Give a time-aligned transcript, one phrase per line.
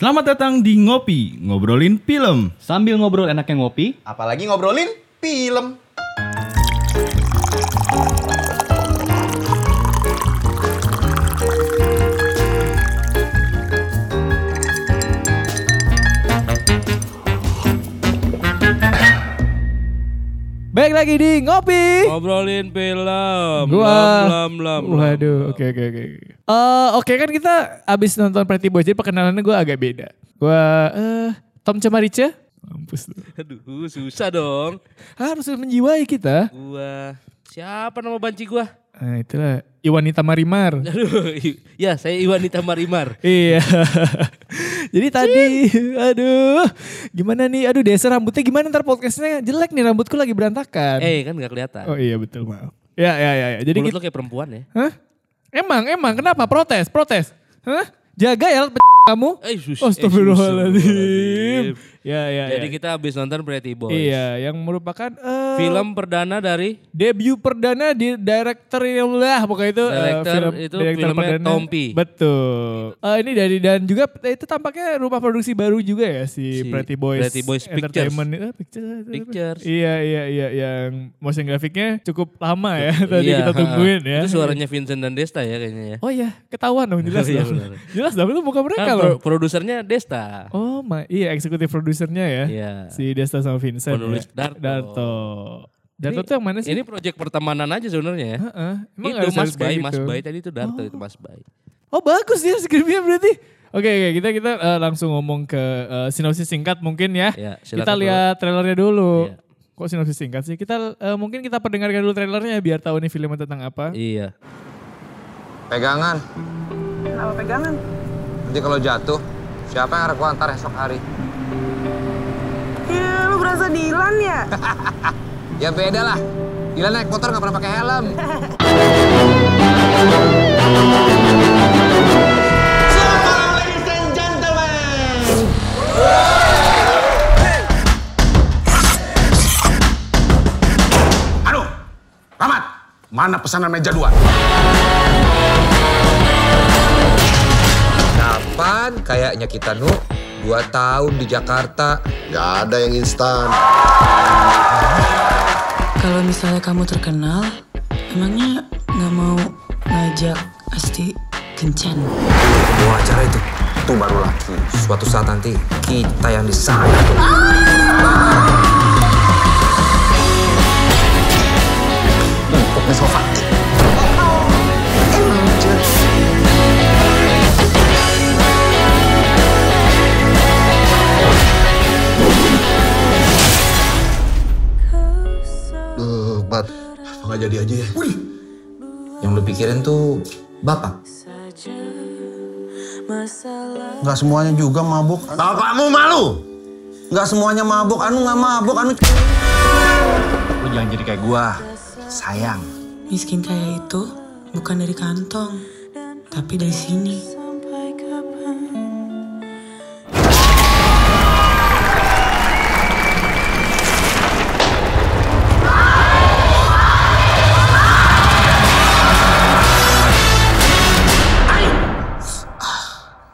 [0.00, 2.56] Selamat datang di Ngopi, ngobrolin film.
[2.56, 4.88] Sambil ngobrol enaknya ngopi, Apalagi ngobrolin
[5.20, 5.76] film.
[20.72, 22.08] Baik lagi di ngopi.
[22.08, 23.64] Ngobrolin film.
[23.68, 24.00] Gua.
[24.24, 26.29] Lam, lam, lam, Waduh, oke oke oke.
[26.50, 27.54] Eh, oke kan kita
[27.86, 30.08] abis nonton Pretty Boys jadi perkenalannya gue agak beda.
[30.34, 30.62] Gue
[30.98, 31.30] eh
[31.62, 32.34] Tom Cemarice.
[32.60, 33.16] Mampus lu.
[33.40, 34.82] Aduh, susah dong.
[35.16, 36.52] Harus menjiwai kita.
[36.52, 37.16] Gua
[37.48, 38.68] siapa nama banci gua?
[39.00, 40.76] Nah itulah Iwanita Marimar.
[40.92, 41.32] Aduh,
[41.80, 43.16] ya saya Iwanita Marimar.
[43.24, 43.64] iya.
[44.94, 46.68] jadi tadi, aduh,
[47.16, 47.72] gimana nih?
[47.72, 51.00] Aduh, Desa rambutnya gimana ntar podcastnya jelek nih rambutku lagi berantakan.
[51.00, 51.84] Eh, kan nggak kelihatan.
[51.88, 52.76] Oh iya betul maaf.
[52.92, 53.46] Ya ya ya.
[53.56, 53.60] ya.
[53.64, 54.62] Jadi Mulut kita, lo kayak perempuan ya.
[54.76, 54.92] Hah?
[55.50, 57.34] Emang emang kenapa protes protes?
[57.66, 57.90] Hah?
[58.14, 58.62] Jaga ya
[59.10, 59.42] kamu.
[59.42, 59.82] Eh, sus.
[59.82, 61.74] Astagfirullahaladzim.
[61.74, 62.72] eh, Ya ya Jadi ya.
[62.72, 63.92] kita habis nonton Pretty Boys.
[63.92, 69.84] Iya, yang merupakan eh, Film perdana dari debut perdana di director yang lah pokoknya itu
[69.84, 71.84] eh, Director itu filmnya Tompi.
[71.92, 72.96] Betul.
[72.96, 76.94] Eh, ini dari dan juga itu tampaknya rumah produksi baru juga ya si, Si Pretty
[76.94, 77.20] Boys.
[77.22, 78.28] Pretty Boys Entertainment.
[78.30, 79.04] Eh, Pictures.
[79.04, 79.60] Pictures.
[79.62, 84.18] Iya iya iya yang motion grafiknya cukup lama ya tadi Iya, kita tungguin ya.
[84.22, 85.96] Itu suaranya Vincent dan Desta ya kayaknya ya.
[86.00, 87.76] Oh iya, ketahuan dong jelas Iya, dong.
[87.90, 89.04] jelas dong itu muka mereka Kan loh.
[89.14, 90.48] pro- produsernya Desta.
[90.50, 92.44] Oh my, iya eksekutif produsernya ya.
[92.46, 92.70] Iya.
[92.94, 93.98] Si Desta sama Vincent.
[93.98, 94.46] Penulis ya.
[94.46, 94.62] Darto.
[94.62, 95.12] Darto.
[95.98, 96.70] Darto tuh yang mana sih?
[96.70, 98.38] Ini proyek pertemanan aja sebenarnya ya.
[98.38, 98.74] Heeh.
[98.94, 100.06] Emang itu harus- Mas Bay, Mas gitu?
[100.06, 101.42] Bay tadi itu Darto itu Mas Bay.
[101.90, 103.34] Oh bagus ya skripnya berarti.
[103.70, 105.58] Oke oke kita kita eh, langsung ngomong ke
[105.90, 107.34] eh, sinopsis singkat mungkin ya.
[107.34, 109.26] Ya, kita lihat trailernya dulu.
[109.26, 109.42] Iya.
[109.74, 110.54] Kok sinopsis singkat sih?
[110.54, 113.90] Kita eh, mungkin kita perdengarkan dulu trailernya biar tahu nih filmnya tentang apa.
[113.90, 114.38] Iya.
[115.66, 116.18] Pegangan.
[117.02, 117.74] Kenapa pegangan?
[118.46, 119.18] Nanti kalau jatuh,
[119.70, 120.98] siapa yang harus gua antar esok hari?
[123.70, 124.40] Dilan ya?
[125.60, 126.16] Ya beda lah.
[126.72, 128.04] Gila naik motor nggak pernah pakai helm.
[141.44, 141.66] Aduh,
[142.40, 142.62] Rahmat,
[143.12, 144.08] mana pesanan meja dua?
[148.16, 149.92] Kapan kayaknya kita nu
[150.44, 152.00] dua tahun di Jakarta.
[152.32, 153.48] Gak ada yang instan.
[156.00, 157.44] Kalau misalnya kamu terkenal,
[158.16, 159.36] emangnya nggak mau
[159.84, 160.38] ngajak
[160.72, 161.12] Asti
[161.58, 161.98] kencan?
[161.98, 163.38] Mau acara itu,
[163.84, 164.54] itu baru laki.
[164.80, 165.52] Suatu saat nanti
[165.84, 166.88] kita yang di sana.
[172.48, 173.49] Numpuk di sofa.
[187.50, 187.88] Jadi aja ya?
[187.98, 188.14] Wih,
[189.26, 190.22] Yang lu pikirin tuh
[190.62, 191.02] bapak.
[194.00, 195.26] Nggak semuanya juga mabuk.
[195.34, 196.38] bapakmu malu.
[197.10, 197.98] Nggak semuanya mabuk.
[197.98, 198.76] Anu nggak mabuk.
[198.78, 198.94] Anu.
[200.62, 201.58] Lu jangan jadi kayak gua.
[202.06, 202.62] Sayang.
[203.10, 204.06] Miskin kayak itu
[204.54, 205.58] bukan dari kantong,
[206.30, 207.39] tapi dari sini.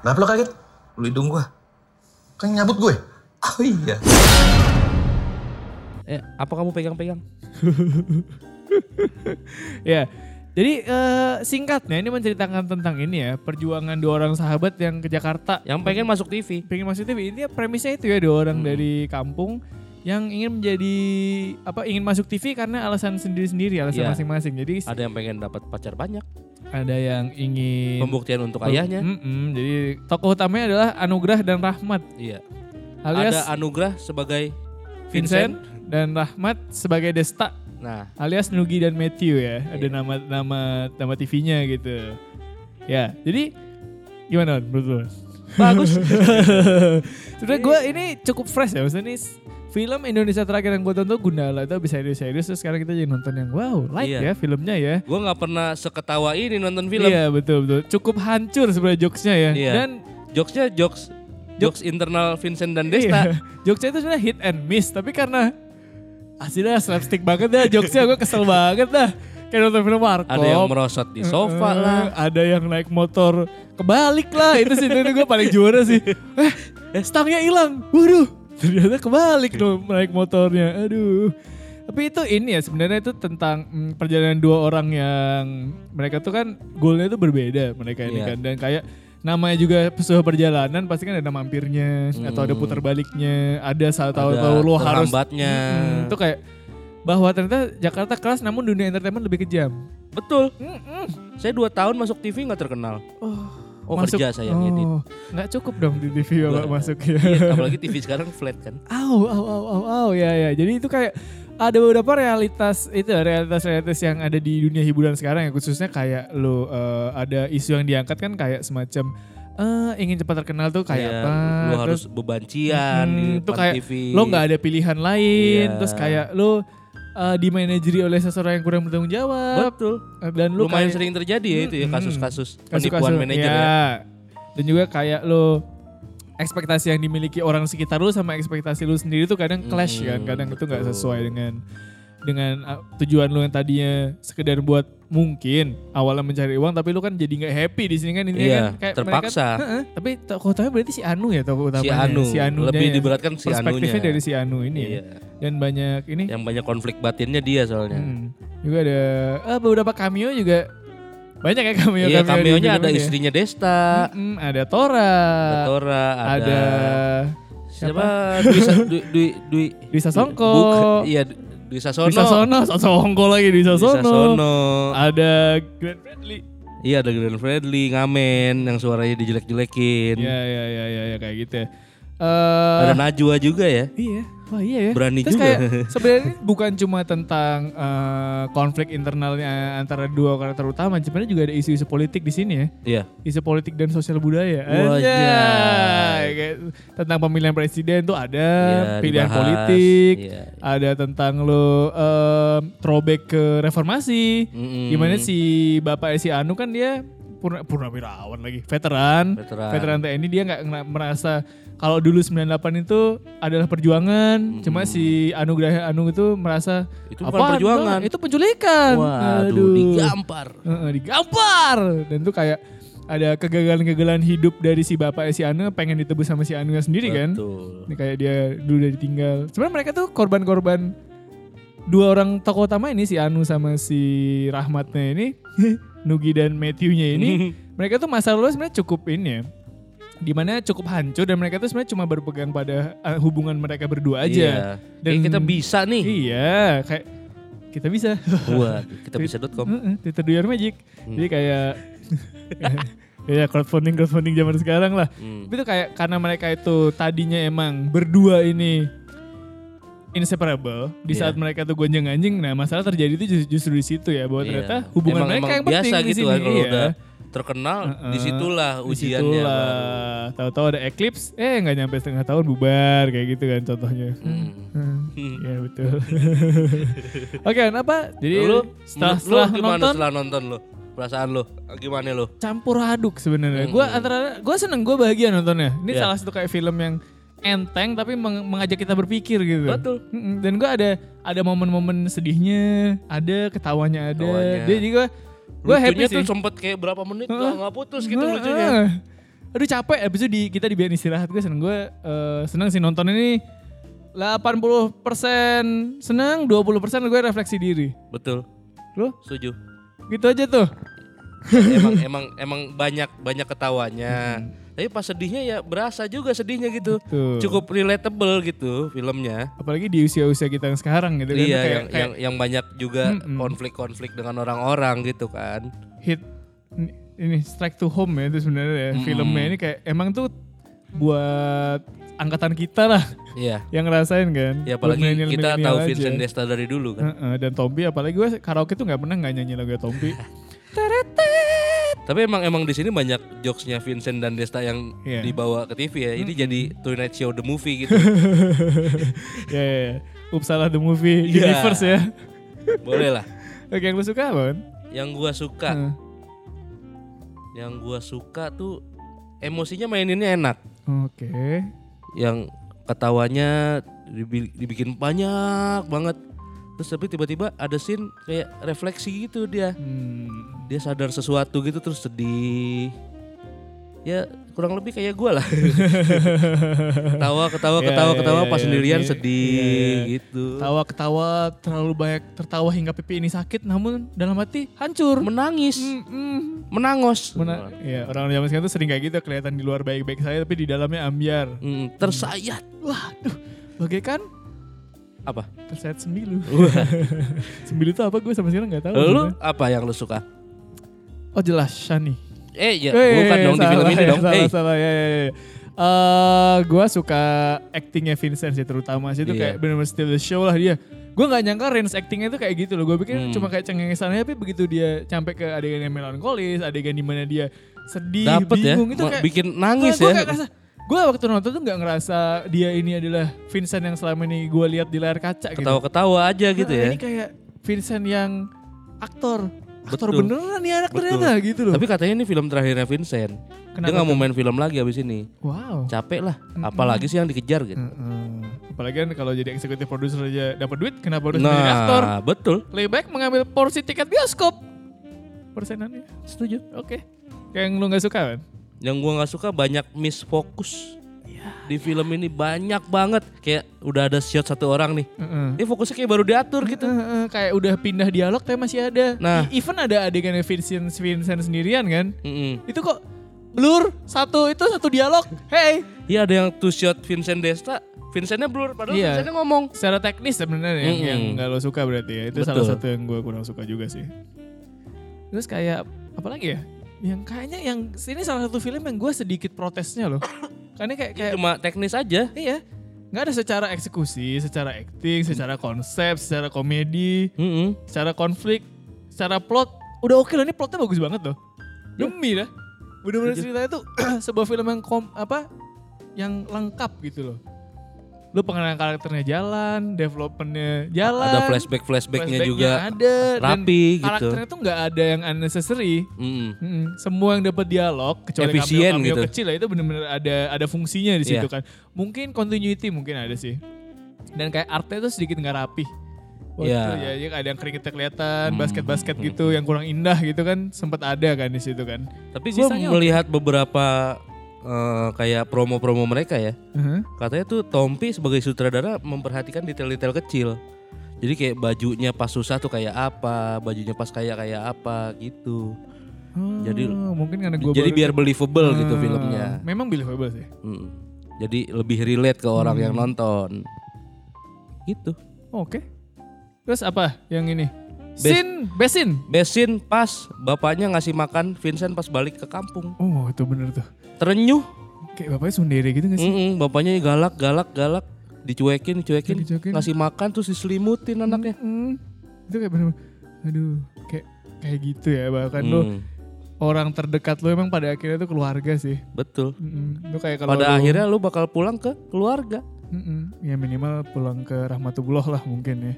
[0.06, 0.50] Kenapa lo kaget?
[1.02, 1.50] Lu hidung gua.
[2.38, 2.94] Kan nyabut gue.
[3.42, 3.98] Oh iya.
[6.06, 7.18] Eh, apa kamu pegang-pegang?
[9.82, 10.06] Ya.
[10.54, 15.58] Jadi eh, singkatnya ini menceritakan tentang ini ya perjuangan dua orang sahabat yang ke Jakarta
[15.66, 16.62] Yang pengen masuk TV.
[16.62, 17.34] pengen masuk TV.
[17.34, 19.58] Ini premisnya itu ya dua orang dari kampung
[20.06, 20.94] yang ingin menjadi
[21.66, 24.14] apa ingin masuk TV karena alasan sendiri-sendiri, alasan Iya.
[24.14, 24.54] masing-masing.
[24.54, 26.22] Jadi Ada yang pengen dapat pacar banyak.
[26.68, 29.00] Ada yang ingin Pembuktian untuk ayahnya.
[29.00, 32.42] Mm-mm, jadi tokoh utamanya adalah Anugrah dan Rahmat Iya.
[33.00, 34.50] alias Ada Anugrah sebagai
[35.08, 35.86] Vincent, Vincent.
[35.86, 39.60] dan Rahmat sebagai Desta Nah, alias Nugi dan Matthew ya.
[39.68, 39.92] Ada Iya.
[39.92, 40.60] nama nama
[40.90, 42.16] nama TV-nya gitu.
[42.88, 43.52] Ya, jadi
[44.26, 44.98] gimana menurut lu?
[45.54, 45.94] bagus.
[47.38, 49.16] Sebenernya gue ini cukup fresh ya, maksudnya ini
[49.76, 53.36] film Indonesia terakhir yang gue tonton Gundala itu bisa serius-serius terus sekarang kita jadi nonton
[53.36, 54.32] yang wow, like ya Iya.
[54.32, 54.94] filmnya ya.
[55.04, 57.04] Gue nggak pernah seketawa ini nonton film.
[57.04, 59.50] Iya betul betul, cukup hancur sebenarnya jokesnya ya.
[59.52, 59.72] Iya.
[59.74, 59.90] Dan
[60.32, 61.08] Jokesnya jokes
[61.56, 63.08] jokes internal Vincent dan Desta.
[63.26, 63.36] Iya.
[63.66, 65.52] Jokesnya itu sebenarnya hit and miss, tapi karena
[66.36, 69.10] aslinya slapstick banget dah jokesnya gue kesel banget dah.
[69.46, 70.28] Kayak nonton film Marco.
[70.28, 72.00] Ada yang merosot di sofa Eh, lah.
[72.12, 76.00] Ada yang naik motor kebalik lah itu sih itu gue paling juara sih
[76.96, 78.24] eh stangnya hilang waduh
[78.56, 80.84] ternyata kebalik loh naik motornya.
[80.84, 81.30] Aduh.
[81.86, 85.42] Tapi itu ini ya sebenarnya itu tentang mm, perjalanan dua orang yang
[85.94, 88.26] mereka tuh kan goalnya tuh berbeda mereka ini Iya.
[88.34, 88.38] kan.
[88.42, 88.82] Dan kayak
[89.22, 94.34] namanya juga sebuah perjalanan pasti kan ada mampirnya atau ada putar baliknya ada saat tahu
[94.34, 95.10] Ada tahu lo harus.
[95.10, 96.38] Mm-mm, itu kayak
[97.02, 99.70] bahwa ternyata Jakarta keras namun dunia entertainment lebih kejam.
[100.10, 100.50] Betul.
[101.38, 102.98] Saya dua tahun masuk TV nggak terkenal.
[103.22, 103.46] Oh,
[103.86, 104.84] kerja saya ngedit.
[104.84, 105.00] oh,
[105.30, 106.70] nggak cukup dong di TV kalau Nggak.
[106.72, 107.16] masuk ya.
[107.16, 108.74] Iya, apalagi TV sekarang flat kan.
[108.86, 110.50] Au, au, au, au, au, ya, ya.
[110.52, 111.14] Jadi itu kayak
[111.56, 116.68] ada beberapa realitas itu realitas-realitas yang ada di dunia hiburan sekarang ya khususnya kayak lo
[116.68, 119.16] eh, ada isu yang diangkat kan kayak semacam
[119.56, 121.30] eh ingin cepat terkenal tuh kayak Iya, apa?
[121.32, 123.90] Terus, harus bebancian di hmm, tuh depan kayak TV.
[124.12, 125.76] lo nggak ada pilihan lain, Iya.
[125.80, 126.60] terus kayak lo
[127.16, 129.94] eh, dimanajeri oleh seseorang yang kurang bertanggung jawab Betul.
[130.20, 133.56] Eh, dan lo Lumayan kayak, sering terjadi ya itu ya kasus-kasus kasus-kasus- penipuan manajer ya.
[133.56, 133.84] ya.
[134.52, 135.64] Dan juga kayak lo
[136.36, 140.28] ekspektasi yang dimiliki orang sekitar lu sama ekspektasi lu sendiri tuh kadang clash kan, Hmm,
[140.28, 140.92] kadang itu nggak betul.
[140.92, 141.52] sesuai dengan
[142.26, 147.14] dengan uh, tujuan lu yang tadinya sekedar buat mungkin awalnya mencari uang tapi lu kan
[147.14, 149.46] jadi nggak happy di sini kan ini Iya, kan kayak terpaksa.
[149.46, 152.66] mereka- Heeh, tapi tokoh utamanya berarti si Anu ya tokoh Si utamanya Anu, si Anunya
[152.68, 152.92] lebih ya.
[152.92, 154.02] diberatkan si perspektifnya Anunya.
[154.04, 154.88] dari si Anu ini ya.
[154.90, 155.02] Iya.
[155.38, 157.96] dan banyak ini Yang banyak konflik batinnya dia soalnya.
[157.96, 158.34] Hmm.
[158.60, 159.00] Juga ada
[159.46, 160.58] eh, beberapa cameo juga
[161.36, 162.96] banyak ya cameo Iya, cameo-nya ada ya.
[162.96, 165.14] istrinya Desta, Mm-mm, ada Tora,
[165.46, 166.60] ada Tora, ada, ada
[167.68, 168.04] siapa?
[168.42, 170.50] Dwi, Dwi, Dwi, Dwi, Dwi Sasongko.
[170.50, 171.22] Bukan, iya,
[171.66, 172.08] Dwi Sasono.
[172.10, 174.02] Dwi Sasono, Sasongko lagi Dwi Dwi Sasono.
[174.02, 174.52] Sasono.
[174.94, 176.56] Ada Grand Bradley.
[176.86, 180.22] Iya, ada Glenn Fredly, ngamen yang suaranya dijelek-jelekin.
[180.22, 181.66] Iya, iya, iya, iya, ya, kayak gitu ya.
[182.22, 183.90] Eh, Ada Najwa juga ya.
[183.90, 184.92] Iya, wah iya ya.
[184.92, 185.44] Berani Terus juga.
[185.44, 185.58] kayak
[185.92, 191.82] sebenarnya bukan cuma tentang eh, konflik internalnya antara dua karakter utama, sebenarnya juga ada isu-isu
[191.82, 192.66] politik di sini ya.
[192.82, 193.02] Iya.
[193.22, 194.62] Isu politik dan sosial budaya.
[196.26, 196.54] Kayak
[196.94, 199.38] tentang pemilihan presiden tuh ada, Iya, pilihan dibahas.
[199.38, 200.42] politik, Iya.
[200.58, 204.46] ada tentang lo em, throwback ke reformasi.
[204.48, 204.86] Mm-mm.
[204.90, 205.38] Gimana si
[205.80, 207.02] bapak si Anu kan dia
[207.36, 209.98] purna, purnawirawan lagi, veteran, Veteran.
[210.00, 211.44] TNI dia nggak merasa
[211.76, 217.52] kalau dulu 98 itu adalah perjuangan, cuma si Anugerah Anu itu merasa Itu bukan "Apaan,
[217.60, 218.94] perjuangan." Itu penculikan.
[218.96, 220.46] Waduh, digampar.
[220.64, 221.78] Heeh, digampar.
[222.08, 222.58] Dan tuh kayak
[223.06, 227.36] ada kegagalan-kegagalan hidup dari si bapak si Anu pengen ditebus sama si Anunya sendiri kan.
[227.36, 227.86] Betul.
[227.86, 229.36] Ini kayak dia dulu udah ditinggal.
[229.52, 230.96] Sebenarnya mereka tuh korban-korban
[231.86, 234.00] dua orang tokoh utama ini si Anu sama si
[234.50, 235.26] Rahmatnya ini,
[236.08, 239.42] Nugi dan Matthew-nya ini, mereka tuh masa lalu sebenarnya cukup ini ya.
[240.16, 244.24] Di mana cukup hancur dan mereka tuh sebenarnya cuma berpegang pada uh, hubungan mereka berdua
[244.24, 244.32] aja.
[244.32, 244.56] Iya.
[244.98, 246.02] Dan- Kayak kita bisa nih.
[246.02, 247.04] Iya, kayak
[247.70, 248.10] kita bisa.
[248.48, 249.66] Waduh, kita bisa.com.
[249.68, 250.74] Heeh, Twitter Do Your Magic.
[251.04, 251.14] Hmm.
[251.14, 251.68] Jadi kayak
[253.28, 255.08] ya crowdfunding crowdfunding zaman sekarang lah.
[255.12, 255.44] Hmm.
[255.44, 258.88] Tapi itu kayak karena mereka itu tadinya emang berdua ini
[260.16, 261.28] inseparable di Iya.
[261.28, 264.42] saat mereka tuh gonjang ganjing nah masalah terjadi itu justru, justru di situ ya bahwa
[264.42, 264.48] Iya.
[264.48, 266.64] ternyata hubungan Emang- mereka emang yang penting biasa di gitu sini kan kalau iya.
[266.64, 266.88] udah
[267.36, 268.10] terkenal Heeh.
[268.10, 269.28] di situlah ujiannya.
[269.28, 270.20] Di situlah.
[270.32, 274.48] tahu-tahu ada eclipse eh nggak nyampe setengah tahun bubar kayak gitu kan contohnya Hmm.
[274.72, 275.34] Hmm.
[275.38, 275.90] ya betul
[277.48, 280.58] oke kenapa jadi lu setelah menurut lu setelah gimana nonton setelah nonton lu?
[280.92, 281.42] Perasaan lu
[281.76, 282.24] gimana lu?
[282.38, 283.64] campur aduk sebenarnya.
[283.64, 283.74] Hmm.
[283.74, 285.76] Gua antara gua seneng, gua bahagia nontonnya.
[285.78, 286.00] Ini Iya.
[286.02, 286.94] salah satu kayak film yang
[287.38, 289.68] enteng tapi meng- mengajak kita berpikir gitu.
[289.68, 290.00] Betul.
[290.40, 294.24] Dan gua ada ada momen-momen sedihnya, ada ketawanya ada.
[294.24, 294.64] Ketawanya.
[294.64, 295.02] Dia juga
[295.66, 296.16] gua happy sih.
[296.22, 297.38] tuh sempet kayak berapa menit Heeh.
[297.38, 298.34] nggak nggak putus gitu Heeh.
[298.38, 298.68] lucunya.
[299.56, 301.32] Aduh capek, abis itu di, kita dibiarin istirahat.
[301.32, 303.40] Gue seneng, gue eh, seneng sih nonton ini
[304.12, 304.92] 80%
[306.04, 307.88] seneng, 20% gue refleksi diri.
[308.12, 308.44] Betul.
[309.00, 309.16] Lu?
[309.24, 309.56] Setuju.
[310.12, 310.68] Gitu aja tuh.
[311.78, 314.44] emang emang emang banyak banyak ketawanya.
[314.44, 314.65] Hmm.
[314.76, 317.00] Tapi pas sedihnya ya berasa juga sedihnya gitu.
[317.02, 317.40] Tuh.
[317.40, 319.48] Cukup relatable gitu filmnya.
[319.56, 321.40] Apalagi di usia-usia kita yang sekarang gitu kan.
[321.40, 323.36] iya, Kayak- yang, kayak yang yang banyak juga Mm-mm.
[323.36, 325.72] konflik-konflik dengan orang-orang gitu kan.
[325.98, 326.20] hit
[327.16, 328.90] ini strike to home ya itu sebenarnya ya.
[328.92, 329.02] Mm-mm.
[329.02, 330.28] filmnya ini kayak emang tuh
[330.92, 331.80] buat
[332.16, 333.64] angkatan kita lah Iya.
[333.74, 334.54] yang ngerasain kan.
[334.62, 335.88] Ya apalagi kita tahu aja.
[335.88, 337.10] Vincent Desta dari dulu kan.
[337.10, 340.12] Heeh, dan Tompi apalagi gue karaoke tuh nggak pernah nggak nyanyi lagu Tompi.
[342.06, 345.20] Tapi emang emang di sini banyak jokesnya Vincent dan Desta yang Iya.
[345.20, 346.12] dibawa ke TV ya.
[346.14, 347.92] Ini jadi Tonight Show the movie gitu.
[349.50, 349.82] ya ya.
[349.90, 349.94] ya.
[350.30, 351.50] Upsala the movie Iya.
[351.50, 351.98] universe ya.
[352.80, 353.26] Boleh lah.
[353.74, 354.54] Oke yang lu suka apa?
[354.88, 355.92] Yang gua suka, Heeh.
[357.56, 358.78] yang gua suka tuh
[359.38, 360.56] emosinya maininnya enak.
[360.86, 361.26] Oke.
[362.14, 362.46] Yang
[362.86, 366.14] ketawanya dibi- dibikin banyak banget.
[366.76, 369.72] Terus tapi tiba-tiba ada scene kayak refleksi gitu dia.
[369.72, 370.28] Hmm.
[370.66, 372.92] Dia sadar sesuatu gitu terus sedih.
[374.06, 374.22] ya
[374.54, 375.42] kurang lebih kayak gue lah.
[377.10, 378.64] ketawa, ketawa, ketawa, iya, ketawa iya, pas iya.
[378.64, 380.02] sendirian Iya, sedih iya, iya.
[380.14, 380.44] gitu.
[380.62, 381.28] Tawa ketawa
[381.58, 385.18] terlalu banyak tertawa hingga pipi ini sakit namun dalam hati hancur.
[385.20, 386.70] Menangis, Mm-mm.
[386.70, 387.34] menangos.
[387.34, 390.54] Mena- ya, orang zaman sekarang tuh sering kayak gitu kelihatan di luar baik-baik saya tapi
[390.54, 391.50] di dalamnya ambiar.
[391.58, 392.62] Mm, tersayat.
[392.78, 393.34] Waduh,
[393.82, 394.22] bagaikan
[395.26, 395.42] Apa?
[395.66, 396.38] tersayat sembilu.
[397.68, 398.94] sembilu itu apa gue sama sekarang nggak tahu.
[398.94, 399.34] Lu sebenarnya.
[399.42, 400.18] apa yang lu suka?
[401.32, 402.14] Oh jelas Shani.
[402.52, 404.20] Eh ya, Eh, bukan dong di salah, film ini ya, dong.
[404.22, 405.32] Salah, Eh, salah, ya, ya, ya.
[405.76, 407.22] Eh, gue suka
[407.68, 409.40] actingnya Vincent sih terutama sih itu Iya.
[409.42, 410.80] kayak bener-bener steal the show lah dia.
[411.12, 412.86] Gue nggak nyangka range actingnya itu kayak gitu loh.
[412.86, 413.28] Gue pikir Hmm.
[413.30, 417.24] cuma kayak cengengesan aja, tapi begitu dia sampai ke adegan yang melankolis, adegan di mana
[417.24, 417.52] dia
[417.86, 420.24] sedih, dapet ya, bingung itu ma- kayak bikin nangis gue ya.
[420.86, 424.86] Gue waktu nonton tuh nggak ngerasa dia ini adalah Vincent yang selama ini gue lihat
[424.86, 425.58] di layar kaca gitu.
[425.58, 426.86] Ketawa-ketawa aja gitu Nah, ya.
[426.94, 427.28] Ini kayak
[427.66, 428.30] Vincent yang
[429.02, 429.50] aktor,
[429.82, 430.30] aktor Betul.
[430.30, 431.02] beneran nih anak Betul.
[431.02, 431.74] ternyata gitu loh.
[431.74, 433.34] Tapi katanya ini film terakhirnya Vincent.
[433.74, 435.28] Kenapa dia nggak mau main film lagi abis ini.
[435.44, 435.84] Wow.
[435.90, 436.38] Capek lah.
[436.64, 437.76] Apalagi sih yang dikejar gitu.
[437.76, 438.72] Heeh.
[438.72, 442.02] Apalagi kan kalau jadi eksekutif produser aja dapat duit, kenapa harus menjadi aktor?
[442.06, 442.56] Nah, betul.
[442.72, 444.56] Lebih baik mengambil porsi tiket bioskop.
[445.52, 446.08] Persenannya.
[446.24, 446.62] Setuju.
[446.78, 447.04] Oke.
[447.52, 448.38] Kayak yang lu gak suka kan?
[448.78, 450.96] Yang gua nggak suka banyak misfokus.
[451.26, 451.50] Iya.
[451.66, 453.24] Di film ini banyak banget.
[453.40, 455.06] Kayak udah ada shot satu orang nih.
[455.16, 455.48] Heeh.
[455.56, 456.86] Dia fokusnya kayak baru diatur gitu.
[456.86, 459.18] Heeh, kayak udah pindah dialog tapi masih ada.
[459.18, 459.48] Nah.
[459.48, 462.14] E- even ada adegan Vincent Vincent sendirian kan.
[462.22, 462.62] Mm-mm.
[462.64, 463.02] Itu kok
[463.56, 465.24] blur satu itu satu dialog.
[465.48, 467.82] Hey, Iya ada yang two shot Vincent Desta.
[468.14, 469.18] Vincentnya blur padahal Iya.
[469.18, 469.62] Vincentnya ngomong.
[469.74, 471.10] secara teknis sebenarnya yang, Mm-mm.
[471.10, 472.24] yang gak lo suka berarti ya.
[472.30, 472.48] Itu Betul.
[472.54, 474.06] salah satu yang gue kurang suka juga sih.
[475.28, 475.82] Terus kayak
[476.14, 476.60] apa lagi ya?
[477.04, 480.20] Yang kayaknya yang ini salah satu film yang gue sedikit protesnya loh.
[480.76, 482.28] Karena kayak kayak Cuma teknis aja.
[482.32, 482.60] iya
[483.06, 487.78] nggak ada secara eksekusi, secara acting, secara konsep, secara komedi, Mm-mm.
[487.86, 488.60] secara konflik,
[489.08, 489.70] secara plot.
[490.02, 491.36] Udah oke loh ini plotnya bagus banget loh.
[491.96, 492.50] Demi dah.
[493.06, 493.46] Bener-bener Setuju.
[493.46, 493.82] ceritanya tuh
[494.26, 495.46] sebuah film yang kom, apa
[496.18, 497.38] yang lengkap gitu loh.
[498.36, 501.24] Lu pengenalan karakternya jalan, developmentnya jalan.
[501.24, 504.04] Ada flashback flashbacknya juga ada dan rapi gitu.
[504.04, 506.04] karakternya tuh nggak ada yang unnecessary.
[506.20, 506.52] Mm-mm.
[506.60, 509.20] Mm, semua yang dapat dialog kecuali Efisien cameo-cameo gitu.
[509.24, 511.54] kecil lah itu bener-bener ada ada fungsinya di situ Iya.
[511.56, 511.62] kan.
[511.96, 513.56] Mungkin continuity mungkin ada sih.
[514.36, 515.88] Dan kayak artnya tuh sedikit nggak rapi.
[516.60, 516.84] Waktu Iya.
[516.92, 521.00] ya, ya ada yang keringetnya kelihatan, basket-basket hmm, gitu yang kurang indah gitu kan sempat
[521.08, 522.04] ada kan di situ kan.
[522.36, 524.16] Tapi gue melihat beberapa
[524.66, 526.52] eh, kayak promo-promo mereka ya.
[526.74, 527.06] Uh-huh.
[527.16, 530.48] Katanya tuh Tompi sebagai sutradara memperhatikan detail-detail kecil.
[531.16, 535.72] Jadi kayak bajunya pas susah tuh kayak apa, bajunya pas kaya kayak apa gitu.
[536.36, 539.56] Jadi- Oh, mungkin karena gue Jadi biar believable gitu filmnya.
[539.64, 540.44] Memang believable sih.
[540.60, 540.86] Mm.
[541.40, 542.84] Jadi lebih relate ke orang Hmm.
[542.84, 543.64] yang nonton.
[544.84, 545.16] Gitu.
[545.52, 545.80] Oke.
[546.68, 547.64] Terus apa yang ini?
[548.16, 549.20] Sin, besin.
[549.26, 550.08] Besin pas
[550.38, 552.96] bapaknya ngasih makan Vincent pas balik ke kampung.
[552.96, 553.84] Oh itu bener tuh.
[554.16, 554.64] Terenyuh.
[555.12, 556.26] Kayak bapaknya sundere gitu gak sih?
[556.26, 558.04] Mm-mm, bapaknya galak, galak, galak.
[558.42, 559.72] Dicuekin, dicuekin, Dicuekin.
[559.72, 561.58] ngasih makan terus diselimutin anaknya.
[561.58, 561.98] Mm,
[562.46, 562.86] itu kayak bener
[563.42, 564.26] aduh kayak
[564.58, 565.98] kayak gitu ya bahkan lo Mm,
[566.56, 569.50] orang terdekat lo emang pada akhirnya tuh keluarga sih betul.
[569.56, 570.02] Mm-mm.
[570.04, 572.62] itu kayak kalau Pada lo- akhirnya lu bakal pulang ke keluarga.
[572.86, 573.34] Mm-mm.
[573.40, 575.94] ya minimal pulang ke rahmatullah lah mungkin ya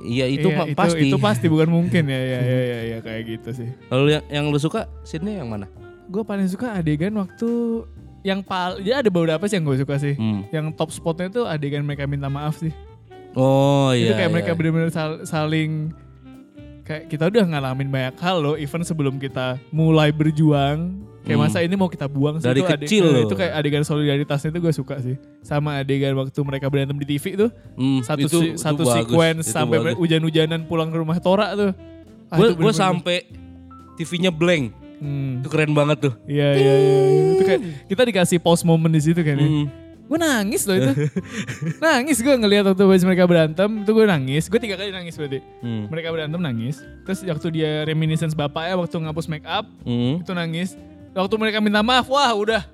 [0.00, 1.06] Iya itu Iya, mah pasti.
[1.06, 4.44] itu pasti bukan mungkin ya ya ya ya, ya kayak gitu sih Lalu yang, yang
[4.48, 5.68] lu suka scene-nya yang mana?
[6.06, 7.50] gue paling suka adegan waktu
[8.20, 10.42] yang pal ya ada beberapa sih yang gue suka sih Hmm.
[10.48, 12.74] yang top spotnya tuh adegan mereka minta maaf sih
[13.32, 14.16] Oh itu iya.
[14.16, 14.34] kayak iya.
[14.34, 15.94] mereka benar-benar sal- saling
[16.90, 21.46] kayak kita udah ngalamin banyak hal loh even sebelum kita mulai berjuang kayak Hmm.
[21.46, 23.22] masa ini mau kita buang sih Dari itu kecil adegan, loh.
[23.24, 27.24] itu kayak adegan solidaritasnya itu gue suka sih sama adegan waktu mereka berantem di TV
[27.38, 31.70] tuh Hmm, satu itu- si- satu sequence sampai hujan-hujanan pulang ke rumah Tora tuh
[32.26, 33.16] Ah, Gue bener-bener- sampai
[33.96, 34.70] TV-nya blank.
[34.98, 35.42] Hmm.
[35.42, 36.14] Itu keren banget tuh.
[36.24, 36.96] Iya iya iya.
[37.32, 39.34] Itu kayak kita dikasih pause moment di situ kan.
[39.34, 39.48] ya.
[40.10, 40.90] Gue nangis loh itu.
[41.86, 44.50] nangis gue ngeliat waktu pas mereka berantem, itu gue nangis.
[44.50, 45.38] Gue tiga kali nangis berarti.
[45.62, 45.86] Hmm.
[45.86, 46.82] Mereka berantem nangis.
[47.06, 50.18] Terus waktu dia reminiscence bapaknya waktu ngapus make up, Hmm.
[50.18, 50.74] itu nangis.
[51.14, 52.66] Waktu mereka minta maaf, wah udah.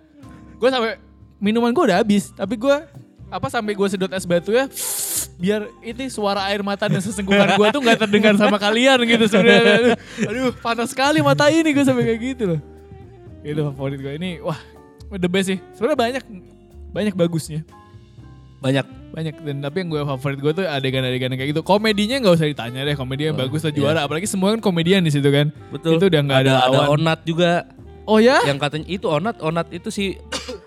[0.57, 0.97] Gue sampai
[1.37, 2.77] minuman gue udah habis, tapi gue
[3.29, 4.71] apa sampai gue sedot es batu ya
[5.37, 9.77] biar ini suara air mata dan sesenggukan gue tuh nggak terdengar sama kalian gitu sebenarnya.
[9.77, 9.93] Aduh,
[10.31, 12.61] aduh, panas sekali mata ini gue sampai kayak gitu loh.
[13.45, 14.57] Itu favorit gue ini, wah
[15.13, 15.59] the best sih.
[15.77, 16.25] Sebenarnya banyak
[16.97, 17.61] banyak bagusnya
[18.57, 18.89] Banyak.
[19.07, 22.83] banyak dan tapi yang gue favorit gue tuh adegan-adegan kayak gitu komedinya nggak usah ditanya
[22.83, 23.79] deh komedinya Oh, bagus lah iya.
[23.79, 25.97] juara apalagi semua kan komedian di situ kan Betul.
[25.97, 27.69] itu udah nggak ada, ada lawan Onat juga
[28.05, 30.17] oh ya yang katanya itu Onat, Onat itu si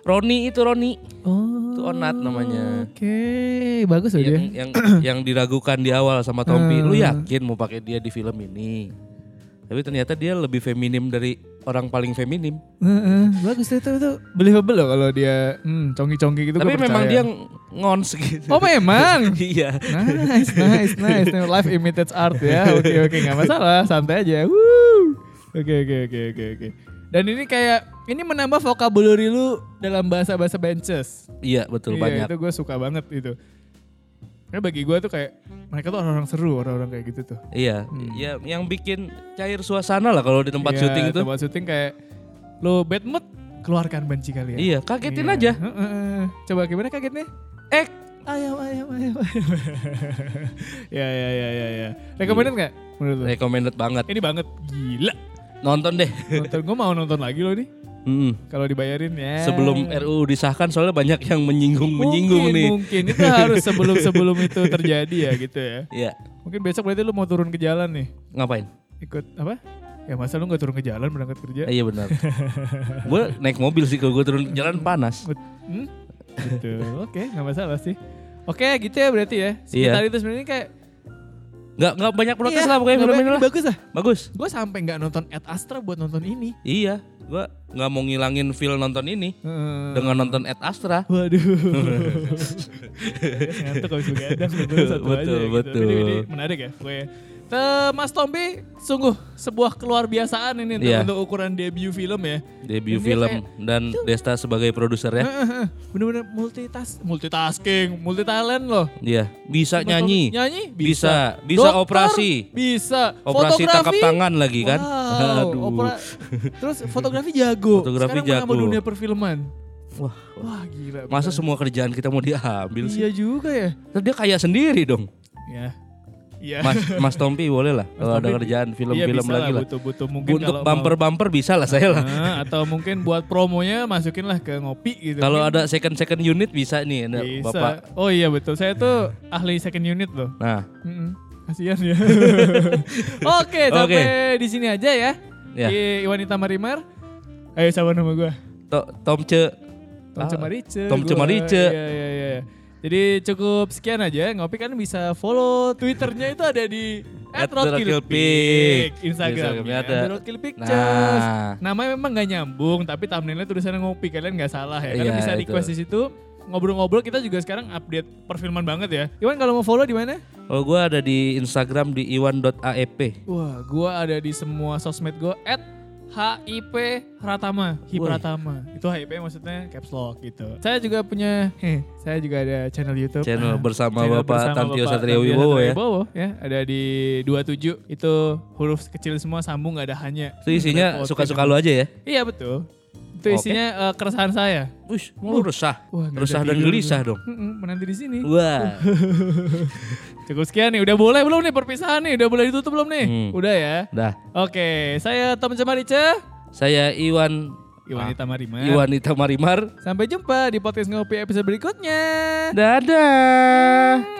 [0.01, 0.97] Roni itu Roni.
[1.23, 2.85] oh Itu Onat namanya.
[2.85, 3.17] oke
[3.85, 4.69] bagus loh dia Yang yang
[5.01, 6.79] yang diragukan di awal sama Tompi.
[6.79, 7.03] Lu Hmm.
[7.19, 8.89] yakin mau pakai dia di film ini?
[9.65, 11.37] Tapi ternyata dia lebih feminim dari
[11.67, 12.55] orang paling feminim.
[12.79, 17.11] Heeh, bagus tuh itu itu believable loh kalau dia hmm, congki-congki gitu Tapi memang percaya.
[17.11, 17.23] dia
[17.75, 18.47] ngons gitu.
[18.47, 19.33] Oh memang?
[19.51, 19.75] iya.
[19.79, 21.29] Nice, nice, nice.
[21.29, 22.69] Nah, Life imitates art ya.
[22.79, 23.83] Oke, oke, nggak masalah.
[23.85, 24.47] Santai aja.
[24.47, 25.17] Woo.
[25.51, 26.67] Oke, oke, oke, oke, oke.
[27.09, 31.25] Dan ini kayak ini menambah vocabulary lu dalam bahasa-bahasa benches.
[31.41, 32.25] Iya betul iya, banyak.
[32.29, 33.33] itu gue suka banget itu.
[34.49, 35.31] Karena bagi gue tuh kayak
[35.69, 37.39] mereka tuh orang-orang seru, orang-orang kayak gitu tuh.
[37.53, 37.85] Iya,
[38.17, 41.19] ya yang bikin cair suasana lah kalau di tempat Iya, syuting itu.
[41.21, 41.91] Tempat syuting kayak
[42.59, 43.25] lo bad mood
[43.61, 44.57] keluarkan benci kalian.
[44.57, 45.35] Iya, kagetin Iya.
[45.37, 45.51] aja.
[46.49, 47.29] Coba gimana kagetnya?
[47.69, 47.85] Eh,
[48.25, 49.15] Ayam, ayam, ayam, ayam.
[50.97, 51.89] ya, ya, ya, ya, ya.
[52.19, 53.25] Recommended nggak menurut lo?
[53.25, 54.03] recommended banget.
[54.05, 55.13] Ini banget gila.
[55.65, 56.09] Nonton deh.
[56.29, 57.65] Nonton gue mau nonton lagi loh nih.
[58.07, 58.31] Mm-mm.
[58.47, 59.43] Kalau dibayarin ya.
[59.43, 62.69] Sebelum RUU disahkan soalnya banyak yang menyinggung-menyinggung mungkin, nih.
[62.71, 65.79] Mungkin itu harus sebelum sebelum itu terjadi ya gitu ya.
[65.91, 66.11] Iya,
[66.47, 68.07] Mungkin besok berarti lu mau turun ke jalan nih.
[68.31, 68.65] ngapain?
[68.99, 69.59] Ikut apa?
[70.09, 71.63] Ya masa lu gak turun ke jalan berangkat kerja?
[71.69, 72.09] Eh, iya benar.
[73.11, 75.29] gue naik mobil sih kalau gue turun ke jalan panas.
[75.69, 75.85] Hmm?
[76.33, 76.81] Betul.
[77.03, 77.93] Oke, nggak masalah sih.
[78.49, 79.51] Oke, gitu ya berarti ya.
[79.67, 80.67] Sekitar itu sebenarnya kayak
[81.79, 83.39] Nggak nggak banyak protes Iya, lah pokoknya film ini lah.
[83.39, 83.75] Bagus lah.
[83.95, 84.19] Bagus.
[84.35, 86.51] Gue sampai nggak nonton Ad Astra buat nonton ini.
[86.67, 89.95] Iya, gue nggak mau ngilangin feel nonton ini Heeh.
[89.95, 91.07] dengan nonton Ed Astra.
[91.07, 91.39] Waduh.
[93.63, 95.47] Ngantuk habis begadang nonton satu Betul, aja gitu.
[95.55, 95.87] betul.
[95.87, 97.05] Ini, ini menarik ya pokoknya.
[97.49, 101.01] Eh, Mas Tompi sungguh sebuah keluar biasaan ini untuk, Iya.
[101.01, 102.37] untuk ukuran debut film ya.
[102.61, 105.25] Debut Ini film kayak- dan Desta sebagai produser ya.
[105.89, 108.85] Bener-bener multitask, multitasking, multi talent loh.
[108.99, 110.29] Iya, bisa Mas nyanyi.
[110.29, 112.31] Tompi Nyanyi Bisa, bisa Dokter, operasi.
[112.49, 113.17] Bisa.
[113.19, 113.65] Operasi Fotografi.
[113.67, 114.79] tangkap tangan lagi kan.
[114.79, 115.61] Wow, Aduh.
[115.65, 115.97] opera-
[116.55, 117.81] Terus fotografi jago.
[117.81, 118.61] Fotografi Sekarang jago.
[118.61, 119.37] dunia perfilman.
[119.97, 121.09] Wah, Wah gila.
[121.09, 121.35] masa bener.
[121.35, 123.01] semua kerjaan kita mau diambil sih?
[123.01, 123.73] Iya juga ya.
[123.89, 125.09] Terus dia kaya sendiri dong.
[125.49, 125.73] Ya.
[126.39, 126.63] Iya.
[126.63, 129.61] Mas Mas Tompi boleh lah kalau ada kerjaan iya film-film bisa lagi lah.
[129.67, 132.03] Butuh-butuh mungkin Untuk bumper-bumper bisa lah saya lah.
[132.03, 135.19] Nah, atau mungkin buat promonya masukin lah ke ngopi gitu.
[135.19, 137.51] Kalau ada second-second unit bisa nih ada bisa.
[137.51, 137.91] Bapak.
[137.93, 138.55] Oh iya betul.
[138.55, 140.31] Saya tuh ahli second unit loh.
[140.39, 141.11] Nah, Mm-mm.
[141.49, 141.97] Kasihan ya.
[143.41, 145.11] Oke, sampai di sini aja ya.
[145.57, 145.67] Ya.
[145.67, 146.85] Di Iwanita Marimar.
[147.57, 148.31] Ayo sama nama gue.
[148.69, 149.49] To- Tom Ce
[150.09, 150.83] Tom Ah, Cemarice.
[150.87, 151.09] Tom gua.
[151.09, 151.63] Cemarice.
[151.69, 152.08] Iya, iya, iya.
[152.79, 154.31] Jadi cukup sekian aja.
[154.31, 157.85] Ngopi kan bisa follow Twitternya itu ada di At @roadkillpic.
[157.85, 158.89] roadkillpic.
[159.05, 159.97] Instagramnya ada.
[160.57, 161.59] Nah.
[161.61, 164.07] Namanya memang nggak nyambung, tapi thumbnailnya tulisannya ngopi.
[164.09, 164.95] Kalian nggak salah ya.
[164.95, 165.39] Kalian Iya, bisa itu.
[165.45, 166.01] request di situ.
[166.49, 169.05] Ngobrol-ngobrol kita juga sekarang update perfilman banget ya.
[169.21, 170.17] Iwan kalau mau follow di mana?
[170.49, 173.21] Oh gue ada di Instagram di iwan.aep.
[173.29, 175.61] Wah, gua ada di semua sosmed gua at
[176.09, 176.73] HIP
[177.21, 178.07] Ratama, Hi Wih.
[178.09, 178.65] Pratama.
[178.73, 180.57] Itu HIP maksudnya caps lock gitu.
[180.57, 183.21] Saya juga punya, heh, saya juga ada channel YouTube.
[183.21, 185.71] Channel Ah, bersama channel Bapak bersama Tantio Bapak Satrio Tantio Wibowo ya.
[185.75, 186.29] Wibowo, ya.
[186.41, 186.81] Ada di
[187.27, 188.13] 27 itu
[188.57, 190.33] huruf kecil semua sambung nggak ada hanya.
[190.41, 191.85] Itu isinya suka-suka lu aja ya.
[192.07, 192.65] Iya betul.
[193.19, 194.71] Itu isinya eh, keresahan saya.
[194.87, 195.83] Wih, lu resah.
[195.91, 197.19] Wah, resah dan gelisah dong.
[197.59, 198.23] Menanti di sini.
[198.23, 198.79] Wah.
[200.31, 200.81] Cukup sekian nih.
[200.87, 202.15] Udah boleh belum nih perpisahan nih?
[202.15, 203.05] Udah boleh ditutup belum nih?
[203.05, 203.29] Hmm.
[203.35, 203.77] Udah ya.
[203.91, 204.15] Dah.
[204.31, 206.15] Oke, saya Tom Cemarice.
[206.55, 207.51] Saya Iwan
[207.89, 208.63] Iwanita Marimar.
[208.63, 209.59] Iwanita Marimar.
[209.83, 212.01] Sampai jumpa di podcast ngopi episode berikutnya.
[212.55, 214.19] Dadah.